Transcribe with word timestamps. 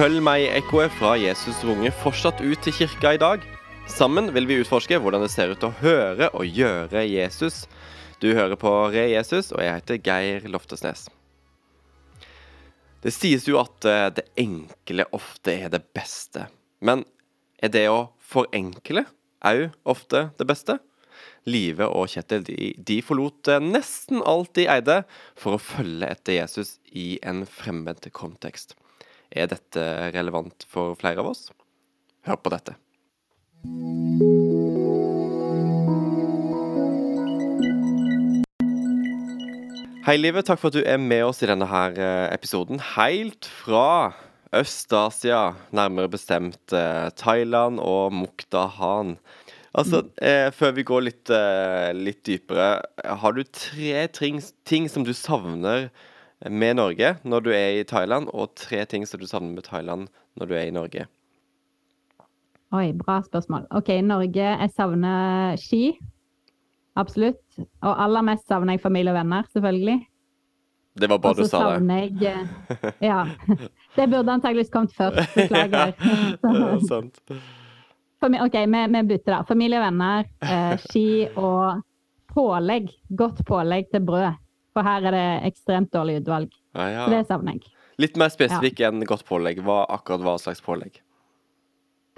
Følg 0.00 0.22
meg 0.24 0.46
i 0.46 0.52
ekkoet 0.56 0.94
fra 0.96 1.10
Jesus 1.20 1.58
runge 1.68 1.90
fortsatt 2.00 2.38
ut 2.40 2.62
til 2.64 2.72
kirka 2.72 3.10
i 3.12 3.18
dag. 3.20 3.42
Sammen 3.84 4.30
vil 4.32 4.46
vi 4.48 4.56
utforske 4.62 4.96
hvordan 4.96 5.20
det 5.20 5.28
ser 5.28 5.52
ut 5.52 5.66
å 5.66 5.68
høre 5.82 6.30
og 6.32 6.48
gjøre 6.48 7.02
Jesus. 7.04 7.66
Du 8.16 8.30
hører 8.32 8.56
på 8.56 8.72
Re 8.94 9.04
Jesus, 9.10 9.50
og 9.52 9.60
jeg 9.60 9.76
heter 9.76 10.00
Geir 10.00 10.48
Loftesnes. 10.48 11.04
Det 13.04 13.12
sies 13.12 13.44
jo 13.44 13.60
at 13.60 13.84
eh, 13.84 14.06
det 14.16 14.24
enkle 14.40 15.04
ofte 15.12 15.58
er 15.66 15.68
det 15.76 15.84
beste. 15.92 16.48
Men 16.80 17.04
er 17.60 17.76
det 17.76 17.90
å 17.92 18.06
forenkle 18.24 19.04
òg 19.44 19.66
ofte 19.84 20.30
det 20.40 20.48
beste? 20.48 20.80
Live 21.44 21.92
og 21.92 22.08
Kjetil 22.08 22.48
de, 22.48 22.72
de 22.80 23.02
forlot 23.04 23.52
eh, 23.52 23.60
nesten 23.60 24.24
alt 24.24 24.56
de 24.56 24.64
eide 24.64 25.02
for 25.36 25.60
å 25.60 25.64
følge 25.76 26.08
etter 26.08 26.40
Jesus 26.40 26.78
i 26.88 27.18
en 27.20 27.44
fremmed 27.44 28.08
kontekst. 28.16 28.78
Er 29.30 29.46
dette 29.46 29.82
relevant 30.10 30.64
for 30.66 30.96
flere 30.98 31.22
av 31.22 31.30
oss? 31.30 31.50
Hør 32.26 32.38
på 32.42 32.50
dette. 32.50 32.74
Hei, 40.06 40.16
Livet. 40.18 40.48
Takk 40.48 40.58
for 40.58 40.72
at 40.72 40.80
du 40.80 40.82
er 40.82 40.98
med 40.98 41.22
oss 41.28 41.44
i 41.44 41.48
denne 41.50 41.68
her 41.70 41.94
eh, 41.94 42.26
episoden. 42.34 42.82
Helt 42.96 43.46
fra 43.60 44.10
Øst-Asia, 44.56 45.52
nærmere 45.70 46.10
bestemt 46.10 46.74
eh, 46.74 47.06
Thailand 47.14 47.78
og 47.78 48.10
Mukdahan. 48.16 49.14
Altså, 49.70 50.02
eh, 50.18 50.50
før 50.50 50.74
vi 50.74 50.82
går 50.82 51.04
litt, 51.06 51.30
eh, 51.30 51.92
litt 51.94 52.24
dypere, 52.26 52.80
har 53.22 53.36
du 53.36 53.44
tre 53.44 54.08
ting, 54.10 54.42
ting, 54.66 54.90
som 54.90 55.06
du 55.06 55.12
savner 55.14 55.92
med 56.48 56.78
Norge 56.78 57.14
når 57.24 57.44
du 57.44 57.50
er 57.52 57.80
i 57.80 57.84
Thailand, 57.84 58.30
og 58.32 58.54
tre 58.56 58.84
ting 58.88 59.06
som 59.06 59.20
du 59.20 59.26
savner 59.28 59.52
med 59.54 59.66
Thailand 59.66 60.08
når 60.40 60.46
du 60.46 60.54
er 60.56 60.68
i 60.68 60.74
Norge? 60.74 61.06
Oi, 62.70 62.92
bra 62.94 63.18
spørsmål. 63.26 63.66
OK, 63.74 63.88
Norge. 64.06 64.46
Jeg 64.46 64.70
savner 64.76 65.56
ski. 65.58 65.98
Absolutt. 66.98 67.42
Og 67.82 67.90
aller 68.04 68.22
mest 68.22 68.46
savner 68.46 68.76
jeg 68.76 68.84
familie 68.84 69.10
og 69.10 69.18
venner, 69.18 69.48
selvfølgelig. 69.50 69.98
Det 71.00 71.08
var 71.10 71.18
bare 71.22 71.38
du 71.38 71.48
sa 71.48 71.78
det. 71.78 71.98
Jeg, 72.20 72.46
eh, 72.70 72.92
ja. 73.10 73.24
Det 73.96 74.06
burde 74.10 74.32
antakeligvis 74.32 74.70
kommet 74.70 74.94
først. 74.94 75.34
Beklager. 75.34 75.94
Sant. 76.90 77.20
OK, 78.20 78.54
vi, 78.54 78.84
vi 78.94 79.02
bytter 79.08 79.34
da. 79.34 79.42
Familie 79.48 79.80
og 79.80 79.86
venner, 79.88 80.30
eh, 80.44 80.74
ski 80.86 81.08
og 81.34 81.82
pålegg. 82.34 82.90
Godt 83.18 83.42
pålegg 83.48 83.90
til 83.90 84.06
brød. 84.06 84.38
For 84.76 84.86
her 84.86 85.10
er 85.10 85.16
det 85.16 85.28
ekstremt 85.50 85.92
dårlig 85.94 86.20
utvalg. 86.20 86.56
Ja, 86.78 86.88
ja. 86.88 87.04
Så 87.04 87.14
det 87.14 87.22
savner 87.28 87.58
jeg. 87.58 87.76
Litt 88.00 88.18
mer 88.20 88.32
spesifikk 88.32 88.80
enn 88.86 89.04
godt 89.08 89.26
pålegg. 89.28 89.60
Hva, 89.66 89.82
akkurat 89.92 90.24
hva 90.24 90.36
slags 90.40 90.62
pålegg? 90.64 91.02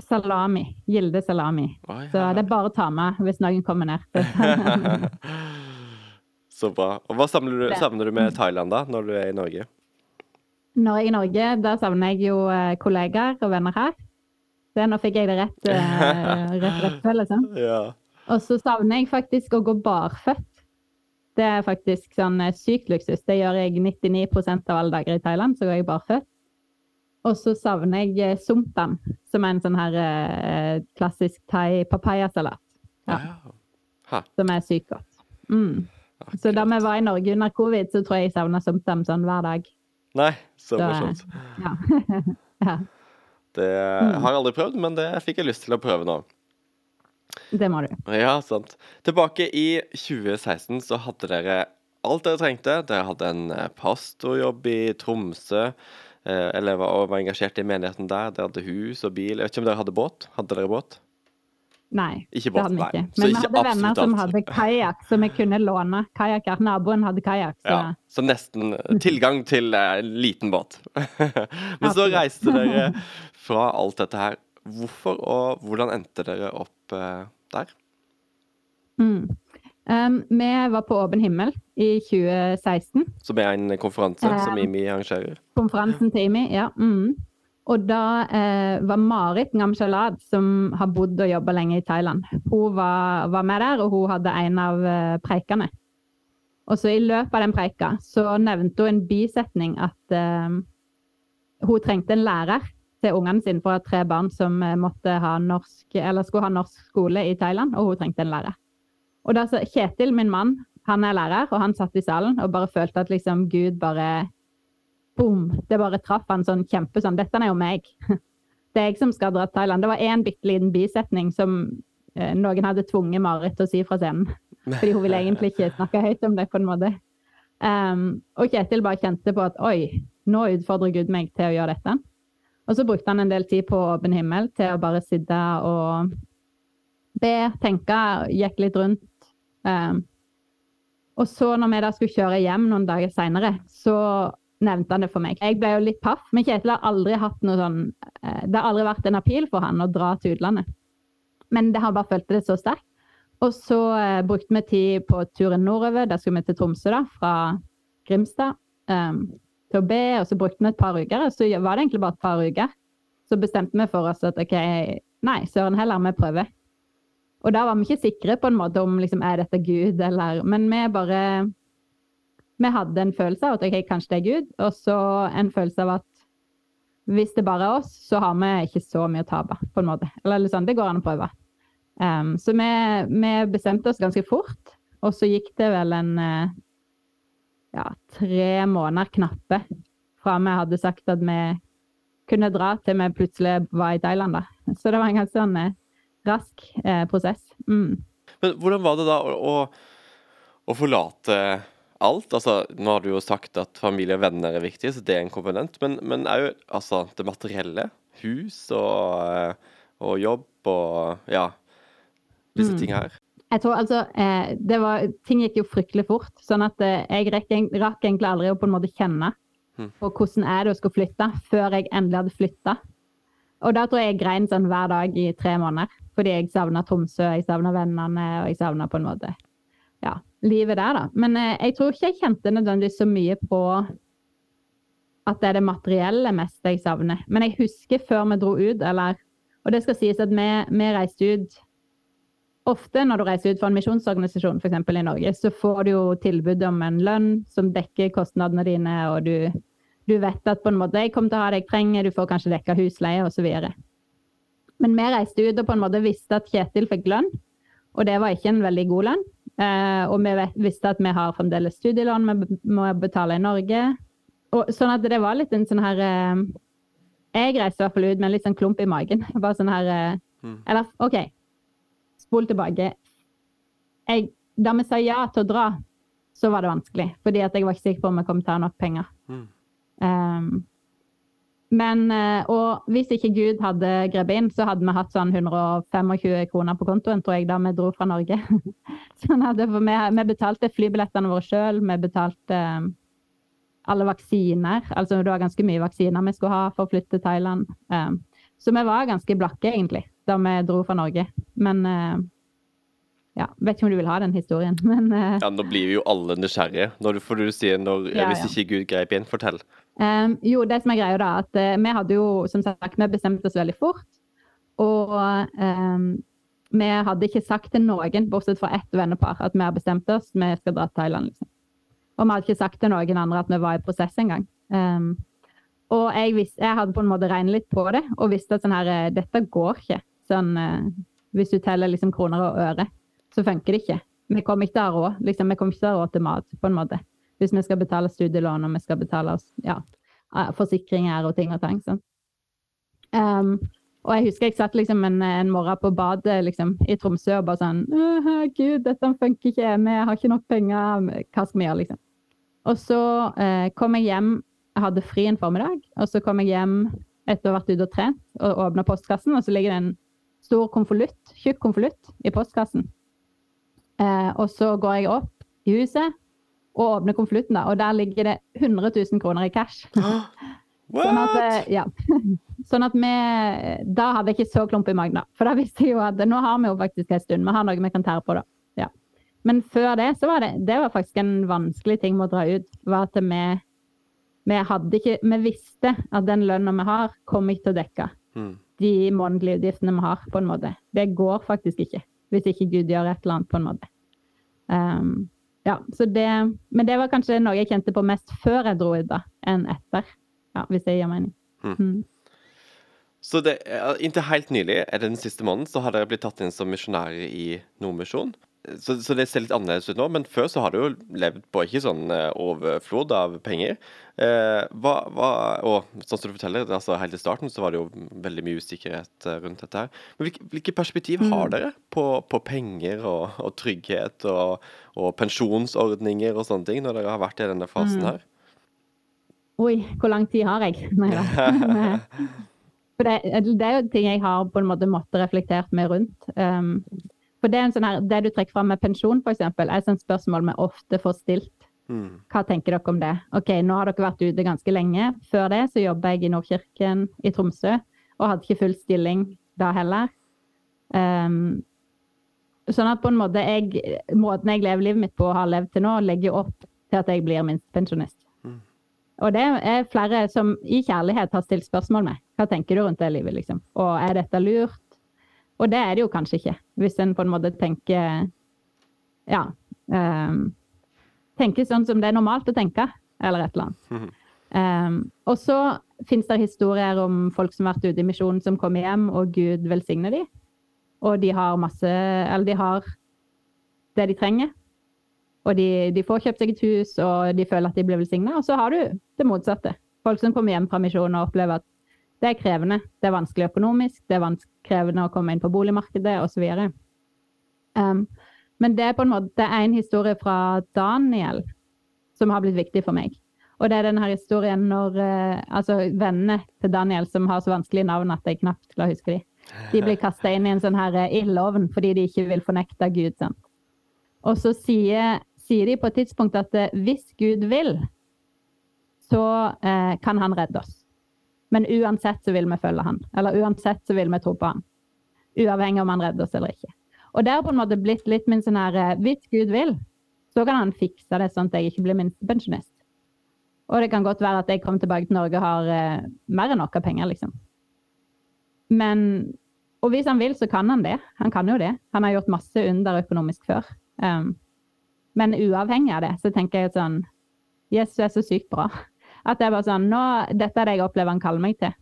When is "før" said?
221.49-221.77, 238.09-238.27, 379.73-379.95, 398.43-398.71, 410.31-410.47, 445.33-445.51, 543.49-543.67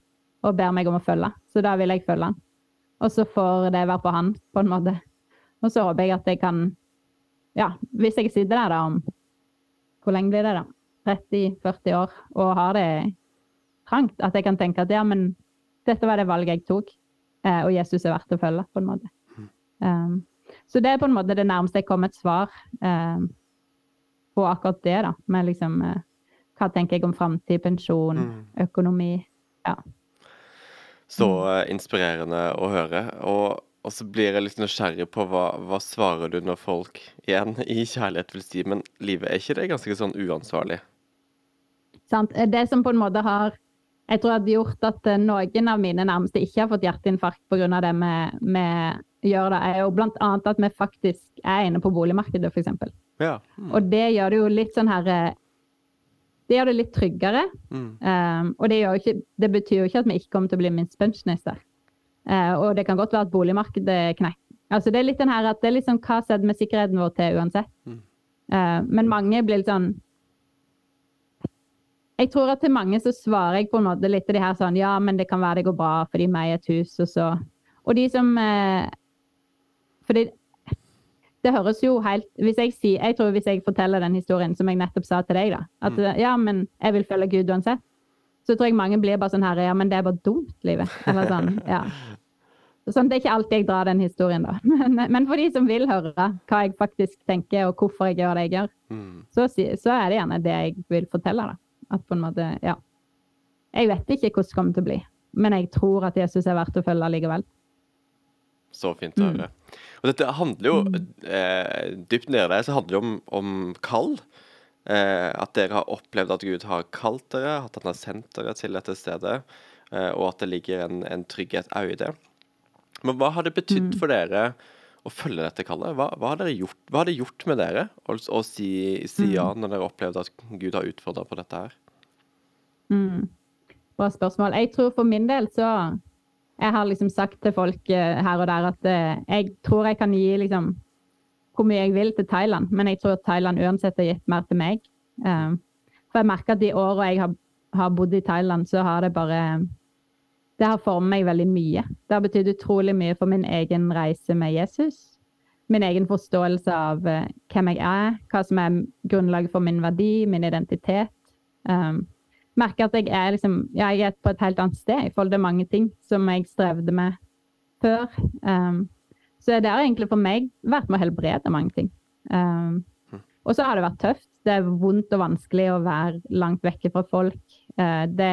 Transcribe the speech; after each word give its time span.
og 0.44 0.56
ber 0.58 0.74
meg 0.76 0.88
om 0.90 0.98
å 0.98 1.04
følge. 1.04 1.30
Så 1.52 1.62
da 1.64 1.76
vil 1.80 1.92
jeg 1.94 2.04
følge 2.06 2.30
han. 2.30 2.36
Og 3.00 3.12
så 3.12 3.24
får 3.24 3.70
det 3.72 3.86
være 3.86 4.02
på 4.04 4.12
han, 4.12 4.34
på 4.52 4.60
en 4.60 4.70
måte. 4.70 4.94
Og 5.64 5.72
så 5.72 5.84
håper 5.86 6.06
jeg 6.06 6.18
at 6.18 6.28
jeg 6.28 6.40
kan 6.42 6.68
Ja, 7.58 7.72
hvis 7.98 8.16
jeg 8.16 8.30
sitter 8.30 8.54
der 8.54 8.70
da 8.70 8.84
om 8.86 9.00
Hvor 10.04 10.14
lenge 10.14 10.30
blir 10.32 10.46
det, 10.46 10.54
da? 10.60 10.64
30-40 11.08 11.96
år 11.96 12.12
og 12.36 12.50
har 12.56 12.76
det 12.76 13.14
trangt, 13.88 14.14
at 14.20 14.34
jeg 14.36 14.44
kan 14.44 14.56
tenke 14.60 14.82
at 14.84 14.90
ja, 14.92 15.02
men 15.02 15.34
dette 15.88 16.06
var 16.06 16.20
det 16.20 16.28
valget 16.28 16.60
jeg 16.60 16.66
tok, 16.68 16.92
eh, 17.44 17.62
og 17.64 17.72
Jesus 17.72 18.04
er 18.04 18.14
verdt 18.14 18.36
å 18.36 18.38
følge, 18.40 18.64
på 18.70 18.82
en 18.82 18.86
måte. 18.86 19.08
Um, 19.80 20.20
så 20.68 20.82
det 20.84 20.92
er 20.92 21.00
på 21.00 21.08
en 21.08 21.16
måte 21.16 21.34
det 21.34 21.46
nærmeste 21.48 21.80
jeg 21.80 21.88
kom 21.88 22.04
et 22.04 22.16
svar 22.16 22.52
um, 22.84 23.26
på 24.36 24.44
akkurat 24.46 24.82
det, 24.84 24.98
da. 25.08 25.14
Med 25.32 25.48
liksom 25.48 25.80
uh, 25.82 25.96
hva 26.60 26.68
tenker 26.72 26.98
jeg 26.98 27.08
om 27.08 27.16
framtid, 27.16 27.62
pensjon, 27.64 28.20
Mm. 28.20 28.44
økonomi. 28.66 29.14
Ja. 29.66 29.76
Så 31.10 31.26
uh, 31.42 31.64
inspirerende 31.70 32.52
å 32.54 32.68
høre. 32.70 33.02
Og, 33.26 33.64
og 33.82 33.92
så 33.92 34.04
blir 34.04 34.36
jeg 34.36 34.44
litt 34.44 34.60
nysgjerrig 34.60 35.08
på 35.10 35.26
hva, 35.26 35.56
hva 35.66 35.80
svarer 35.82 36.30
du 36.30 36.38
når 36.44 36.60
folk 36.60 37.00
igjen 37.26 37.56
i 37.66 37.82
kjærlighet 37.88 38.36
vil 38.36 38.44
si 38.44 38.62
Men 38.68 38.84
livet, 39.00 39.30
er 39.30 39.42
ikke 39.42 39.58
det 39.58 39.70
ganske 39.72 39.96
sånn 39.98 40.14
uansvarlig? 40.14 40.78
Sant? 42.10 42.34
Det 42.34 42.68
som 42.68 42.84
på 42.84 42.92
en 42.92 43.00
måte 43.00 43.24
har 43.24 43.56
jeg 44.10 44.22
tror 44.22 44.34
hadde 44.34 44.50
gjort 44.50 44.86
at 44.88 45.06
eh, 45.06 45.20
noen 45.22 45.70
av 45.70 45.82
mine 45.82 46.06
nærmeste 46.06 46.42
ikke 46.42 46.64
har 46.64 46.70
fått 46.72 46.86
hjerteinfarkt 46.86 47.42
pga. 47.50 47.68
det 47.84 47.92
vi, 47.94 48.14
vi 49.22 49.30
gjør, 49.30 49.54
det, 49.54 49.60
er 49.68 49.78
jo 49.84 49.92
bl.a. 49.94 50.30
at 50.50 50.58
vi 50.64 50.70
faktisk 50.74 51.44
er 51.44 51.68
inne 51.68 51.82
på 51.82 51.92
boligmarkedet, 51.94 52.50
f.eks. 52.50 52.90
Ja. 53.22 53.38
Mm. 53.54 53.70
Og 53.70 53.90
det 53.92 54.06
gjør 54.16 54.30
det 54.34 54.40
jo 54.40 54.48
litt 54.50 54.74
sånn 54.74 54.90
her 54.90 55.06
eh, 55.06 55.30
Det 56.50 56.56
gjør 56.58 56.66
det 56.66 56.78
litt 56.80 56.90
tryggere. 56.90 57.44
Mm. 57.70 57.90
Um, 58.02 58.52
og 58.58 58.70
det, 58.72 58.80
ikke, 58.82 59.12
det 59.38 59.50
betyr 59.54 59.76
jo 59.78 59.86
ikke 59.86 60.00
at 60.02 60.08
vi 60.10 60.16
ikke 60.18 60.32
kommer 60.34 60.50
til 60.50 60.58
å 60.58 60.62
bli 60.64 60.72
minstepensjonister. 60.74 61.60
Uh, 62.26 62.54
og 62.58 62.74
det 62.74 62.84
kan 62.88 62.98
godt 62.98 63.14
være 63.14 63.28
at 63.28 63.30
boligmarkedet 63.30 64.00
knekker. 64.18 64.38
Altså 64.70 64.90
det 64.90 65.00
er 65.00 65.06
litt 65.08 65.18
den 65.18 65.30
her 65.30 65.48
at 65.50 65.62
det 65.62 65.70
er 65.70 65.82
sånn 65.82 65.98
hva 66.02 66.20
setter 66.22 66.46
vi 66.46 66.54
sikkerheten 66.58 66.98
vår 66.98 67.12
til 67.16 67.38
uansett? 67.38 67.70
Mm. 67.86 67.98
Uh, 68.50 68.78
men 68.86 69.10
mange 69.10 69.42
blir 69.46 69.62
litt 69.62 69.70
sånn 69.70 69.92
Jeg 72.20 72.32
tror 72.34 72.50
at 72.52 72.60
til 72.62 72.74
mange 72.74 72.98
så 73.02 73.12
svarer 73.14 73.60
jeg 73.60 73.70
på 73.70 73.78
en 73.78 73.86
måte 73.86 74.10
litt 74.10 74.26
til 74.26 74.36
de 74.38 74.42
her 74.42 74.56
sånn 74.58 74.78
Ja, 74.78 74.96
men 75.02 75.18
det 75.18 75.28
kan 75.30 75.42
være 75.42 75.60
det 75.60 75.68
går 75.70 75.76
bra 75.78 75.92
fordi 76.10 76.26
vi 76.26 76.42
eier 76.42 76.58
et 76.58 76.70
hus, 76.70 76.96
og 77.02 77.10
så 77.10 77.28
Og 77.86 77.94
de 77.98 78.08
som 78.10 78.30
uh, 78.38 78.90
Fordi 80.06 80.26
det 81.42 81.52
høres 81.54 81.78
jo 81.82 81.94
helt 82.04 82.26
hvis 82.36 82.58
jeg, 82.60 82.72
sier, 82.76 83.00
jeg 83.04 83.16
tror 83.16 83.30
hvis 83.32 83.46
jeg 83.48 83.62
forteller 83.64 84.00
den 84.04 84.14
historien 84.18 84.52
som 84.56 84.68
jeg 84.68 84.76
nettopp 84.80 85.06
sa 85.08 85.22
til 85.24 85.38
deg, 85.38 85.54
da, 85.54 85.62
at 85.88 85.96
ja, 86.20 86.34
men 86.36 86.66
jeg 86.82 86.92
vil 86.98 87.04
følge 87.08 87.30
Gud 87.38 87.50
uansett, 87.54 87.80
så 88.46 88.56
tror 88.56 88.66
jeg 88.70 88.74
mange 88.76 88.98
blir 89.00 89.16
bare 89.20 89.30
sånn 89.32 89.44
her 89.44 89.56
Ja, 89.64 89.74
men 89.76 89.88
det 89.88 89.98
er 89.98 90.02
bare 90.06 90.18
dumt, 90.24 90.52
livet. 90.64 90.88
Eller 91.06 91.28
sånn. 91.28 91.50
Ja. 91.68 91.84
Sånn, 92.90 93.06
det 93.08 93.18
er 93.18 93.20
ikke 93.20 93.34
alltid 93.36 93.56
jeg 93.60 93.66
drar 93.68 93.84
den 93.86 94.00
historien, 94.02 94.42
da. 94.42 94.56
Men, 94.64 94.96
men 95.12 95.26
for 95.28 95.38
de 95.38 95.44
som 95.54 95.66
vil 95.68 95.84
høre 95.86 96.10
hva 96.16 96.60
jeg 96.64 96.72
faktisk 96.80 97.20
tenker, 97.28 97.68
og 97.68 97.76
hvorfor 97.78 98.08
jeg 98.10 98.16
gjør 98.22 98.34
det 98.40 98.46
jeg 98.48 98.54
gjør, 98.58 98.70
Mm. 98.90 99.20
så, 99.30 99.44
så 99.78 99.92
er 99.94 100.08
det 100.10 100.16
gjerne 100.16 100.38
det 100.42 100.50
jeg 100.56 100.72
vil 100.90 101.04
fortelle. 101.12 101.44
da. 101.46 101.54
At 101.94 102.02
på 102.08 102.16
en 102.16 102.22
måte, 102.24 102.46
ja. 102.66 102.72
Jeg 103.76 103.86
vet 103.86 104.08
ikke 104.16 104.32
hvordan 104.34 104.48
det 104.48 104.56
kommer 104.56 104.74
til 104.74 104.82
å 104.82 104.88
bli, 104.88 104.96
men 105.44 105.54
jeg 105.54 105.68
tror 105.76 106.06
at 106.08 106.16
Jesus 106.18 106.48
er 106.50 106.56
verdt 106.58 106.80
å 106.80 106.82
følge 106.82 107.10
likevel. 107.14 107.44
Så 108.72 108.92
fint 108.98 109.16
å 109.18 109.26
Mm. 109.26 109.36
høre. 109.36 109.50
Og 110.00 110.08
dette 110.12 110.26
handler 110.32 110.68
jo 110.70 110.76
eh, 111.26 111.96
Dypt 112.08 112.30
nede 112.30 112.48
der 112.48 112.62
så 112.62 112.72
handler 112.78 112.94
det 112.94 113.00
om, 113.02 113.16
om 113.32 113.74
kall. 113.82 114.18
Eh, 114.88 115.30
at 115.34 115.52
dere 115.54 115.76
har 115.80 115.90
opplevd 115.92 116.30
at 116.32 116.46
Gud 116.46 116.62
har 116.64 116.86
kalt 116.94 117.26
dere, 117.34 117.64
at 117.66 117.74
han 117.76 117.90
har 117.90 117.98
sendt 117.98 118.32
dere 118.34 118.54
til 118.56 118.72
dette 118.72 118.94
stedet, 118.96 119.42
eh, 119.92 120.10
og 120.14 120.30
at 120.30 120.38
det 120.40 120.48
ligger 120.48 120.86
en, 120.86 121.02
en 121.04 121.24
trygghet 121.28 121.68
òg 121.76 121.92
i 121.92 121.98
det. 122.00 122.14
Men 123.04 123.18
hva 123.20 123.30
har 123.34 123.44
det 123.44 123.54
betydd 123.58 123.98
for 124.00 124.08
dere 124.08 124.54
å 125.04 125.12
følge 125.12 125.44
dette 125.44 125.64
kallet? 125.68 125.94
Hva, 125.96 126.08
hva, 126.16 126.32
har, 126.32 126.40
dere 126.40 126.56
gjort, 126.56 126.76
hva 126.90 127.02
har 127.02 127.10
det 127.10 127.18
gjort 127.18 127.46
med 127.48 127.60
dere 127.60 127.88
å, 128.08 128.16
å 128.16 128.40
si, 128.44 128.70
si 129.08 129.30
ja 129.34 129.50
når 129.56 129.74
dere 129.76 129.86
opplevde 129.86 130.24
at 130.24 130.32
Gud 130.60 130.74
har 130.76 130.88
utfordra 130.88 131.24
på 131.28 131.38
dette 131.38 131.60
her? 131.66 131.76
Mm. 132.90 133.28
Bra 134.00 134.08
spørsmål. 134.12 134.56
Jeg 134.56 134.72
tror 134.74 134.90
for 134.96 135.04
min 135.04 135.28
del 135.28 135.48
så 135.52 135.68
Jeg 136.60 136.74
har 136.76 136.84
liksom 136.84 137.08
sagt 137.08 137.40
til 137.40 137.54
folk 137.56 137.90
eh, 137.90 138.20
her 138.20 138.42
og 138.42 138.48
der 138.50 138.68
at 138.68 138.88
eh, 138.88 139.20
jeg 139.28 139.52
tror 139.64 139.88
jeg 139.88 139.98
kan 139.98 140.12
gi 140.14 140.36
liksom 140.42 140.74
hvor 141.56 141.66
mye 141.68 141.82
jeg 141.82 141.92
vil 141.92 142.12
til 142.16 142.26
Thailand, 142.28 142.70
men 142.72 142.88
jeg 142.88 143.00
tror 143.02 143.18
Thailand 143.26 143.60
uansett 143.60 143.98
har 144.00 144.06
gitt 144.06 144.30
mer 144.30 144.46
til 144.48 144.56
meg. 144.56 144.80
Um, 145.20 145.58
for 146.08 146.22
jeg 146.22 146.28
merker 146.30 146.54
at 146.54 146.62
de 146.62 146.72
åra 146.72 147.10
jeg 147.10 147.20
har, 147.76 147.90
bodd 147.92 148.14
i 148.16 148.22
Thailand, 148.24 148.66
så 148.66 148.82
har 148.82 149.04
det 149.04 149.12
bare 149.12 149.66
Det 150.58 150.66
har 150.66 150.80
formet 150.84 151.10
meg 151.10 151.24
veldig 151.24 151.46
mye. 151.48 151.82
Det 152.08 152.14
har 152.14 152.20
betydd 152.20 152.48
utrolig 152.52 152.94
mye 152.96 153.14
for 153.16 153.26
min 153.26 153.44
egen 153.44 153.92
reise 153.96 154.34
med 154.34 154.52
Jesus. 154.52 155.18
Min 155.68 155.82
egen 155.82 156.06
forståelse 156.06 156.72
av 156.72 157.06
eh, 157.06 157.28
hvem 157.52 157.68
jeg 157.72 157.78
er, 157.80 158.18
hva 158.28 158.42
som 158.44 158.58
er 158.58 158.82
grunnlaget 159.08 159.52
for 159.52 159.64
min 159.64 159.80
verdi, 159.80 160.26
min 160.26 160.44
identitet. 160.44 161.12
Merker 162.60 162.88
at 162.88 162.96
jeg 162.96 163.08
er, 163.08 163.34
liksom, 163.34 163.56
jeg 163.76 164.06
er 164.06 164.16
på 164.22 164.32
et 164.32 164.44
helt 164.44 164.60
annet 164.62 164.78
sted 164.78 165.06
i 165.06 165.12
forhold 165.14 165.32
til 165.34 165.42
mange 165.42 165.66
ting 165.70 165.90
som 166.06 166.28
jeg 166.30 166.46
strevde 166.50 166.94
med 166.94 167.18
før. 167.80 168.06
Um, 168.44 168.88
så 169.40 169.60
det 169.60 169.70
har 169.72 169.82
egentlig 169.82 170.10
for 170.10 170.20
meg 170.20 170.50
vært 170.60 170.90
med 170.90 171.00
å 171.00 171.04
helbrede 171.04 171.52
mange 171.52 171.72
ting. 171.76 171.90
Um, 172.30 172.82
og 173.46 173.56
så 173.56 173.64
har 173.64 173.78
det 173.78 173.86
vært 173.86 174.02
tøft. 174.02 174.26
Det 174.44 174.52
er 174.56 174.68
vondt 174.80 175.12
og 175.16 175.22
vanskelig 175.22 175.68
å 175.72 175.80
være 175.84 176.20
langt 176.32 176.64
vekke 176.64 176.92
fra 176.92 177.04
folk. 177.08 177.40
Uh, 177.80 178.04
det, 178.08 178.32